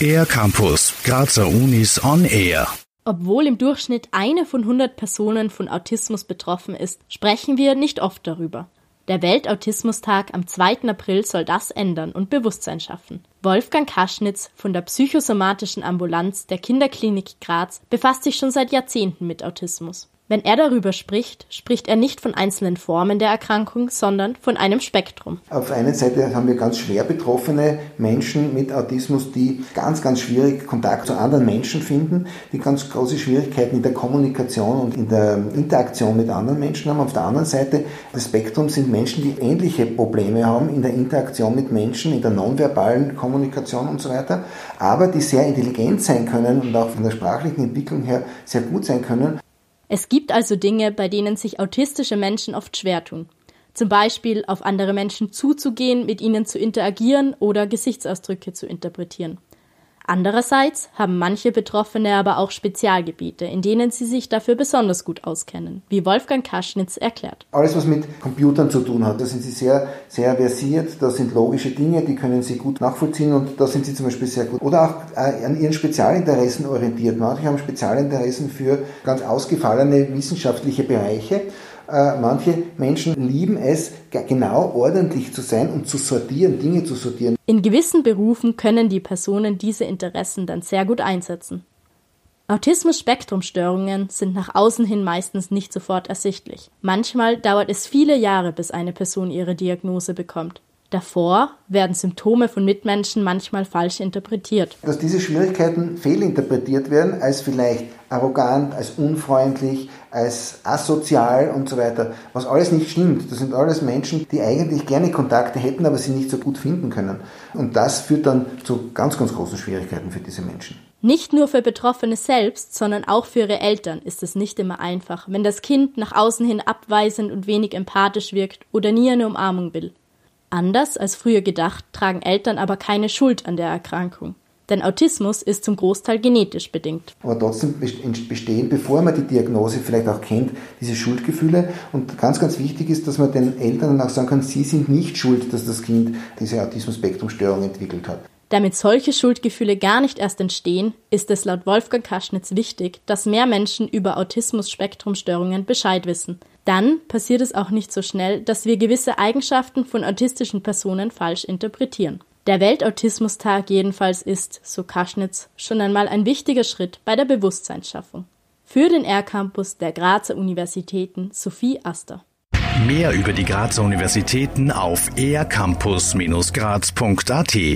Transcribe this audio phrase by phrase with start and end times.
[0.00, 2.68] Air Campus, Grazer Unis on Air.
[3.04, 8.26] Obwohl im Durchschnitt eine von 100 Personen von Autismus betroffen ist, sprechen wir nicht oft
[8.26, 8.68] darüber.
[9.08, 10.88] Der Weltautismustag am 2.
[10.88, 13.24] April soll das ändern und Bewusstsein schaffen.
[13.42, 19.44] Wolfgang Kaschnitz von der psychosomatischen Ambulanz der Kinderklinik Graz befasst sich schon seit Jahrzehnten mit
[19.44, 20.08] Autismus.
[20.28, 24.80] Wenn er darüber spricht, spricht er nicht von einzelnen Formen der Erkrankung, sondern von einem
[24.80, 25.38] Spektrum.
[25.50, 30.20] Auf der einen Seite haben wir ganz schwer betroffene Menschen mit Autismus, die ganz, ganz
[30.22, 35.08] schwierig Kontakt zu anderen Menschen finden, die ganz große Schwierigkeiten in der Kommunikation und in
[35.08, 36.98] der Interaktion mit anderen Menschen haben.
[36.98, 41.54] Auf der anderen Seite des Spektrums sind Menschen, die ähnliche Probleme haben in der Interaktion
[41.54, 44.42] mit Menschen, in der nonverbalen Kommunikation und so weiter,
[44.80, 48.84] aber die sehr intelligent sein können und auch von der sprachlichen Entwicklung her sehr gut
[48.84, 49.38] sein können
[49.88, 53.28] es gibt also Dinge, bei denen sich autistische Menschen oft schwer tun.
[53.74, 59.38] Zum Beispiel auf andere Menschen zuzugehen, mit ihnen zu interagieren oder Gesichtsausdrücke zu interpretieren.
[60.06, 65.82] Andererseits haben manche Betroffene aber auch Spezialgebiete, in denen sie sich dafür besonders gut auskennen,
[65.88, 67.46] wie Wolfgang Kaschnitz erklärt.
[67.52, 71.34] Alles, was mit Computern zu tun hat, da sind sie sehr, sehr versiert, da sind
[71.34, 74.62] logische Dinge, die können sie gut nachvollziehen und da sind sie zum Beispiel sehr gut.
[74.62, 77.18] Oder auch äh, an ihren Spezialinteressen orientiert.
[77.18, 81.42] Manche haben Spezialinteressen für ganz ausgefallene wissenschaftliche Bereiche
[81.88, 83.92] manche Menschen lieben es,
[84.28, 87.36] genau ordentlich zu sein und zu sortieren, Dinge zu sortieren.
[87.46, 91.64] In gewissen Berufen können die Personen diese Interessen dann sehr gut einsetzen.
[92.48, 96.70] Autismus-Spektrum-Störungen sind nach außen hin meistens nicht sofort ersichtlich.
[96.80, 100.60] Manchmal dauert es viele Jahre, bis eine Person ihre Diagnose bekommt.
[100.90, 104.76] Davor werden Symptome von Mitmenschen manchmal falsch interpretiert.
[104.82, 112.14] Dass diese Schwierigkeiten fehlinterpretiert werden als vielleicht arrogant, als unfreundlich, als asozial und so weiter,
[112.32, 113.30] was alles nicht stimmt.
[113.30, 116.88] Das sind alles Menschen, die eigentlich gerne Kontakte hätten, aber sie nicht so gut finden
[116.88, 117.20] können.
[117.52, 120.78] Und das führt dann zu ganz, ganz großen Schwierigkeiten für diese Menschen.
[121.02, 125.28] Nicht nur für Betroffene selbst, sondern auch für ihre Eltern ist es nicht immer einfach,
[125.28, 129.74] wenn das Kind nach außen hin abweisend und wenig empathisch wirkt oder nie eine Umarmung
[129.74, 129.92] will.
[130.48, 134.34] Anders als früher gedacht, tragen Eltern aber keine Schuld an der Erkrankung.
[134.68, 137.14] Denn Autismus ist zum Großteil genetisch bedingt.
[137.22, 140.50] Aber trotzdem bestehen, bevor man die Diagnose vielleicht auch kennt,
[140.80, 141.72] diese Schuldgefühle.
[141.92, 144.88] Und ganz, ganz wichtig ist, dass man den Eltern dann auch sagen kann, sie sind
[144.88, 148.20] nicht schuld, dass das Kind diese Autismus-Spektrum-Störung entwickelt hat.
[148.48, 153.44] Damit solche Schuldgefühle gar nicht erst entstehen, ist es laut Wolfgang Kaschnitz wichtig, dass mehr
[153.44, 156.38] Menschen über Autismus-Spektrum-Störungen Bescheid wissen.
[156.64, 161.44] Dann passiert es auch nicht so schnell, dass wir gewisse Eigenschaften von autistischen Personen falsch
[161.44, 162.20] interpretieren.
[162.46, 168.24] Der Weltautismustag jedenfalls ist, so Kaschnitz, schon einmal ein wichtiger Schritt bei der Bewusstseinsschaffung.
[168.64, 172.24] Für den R-Campus der Grazer Universitäten Sophie Aster.
[172.86, 177.74] Mehr über die Grazer Universitäten auf ercampus-graz.at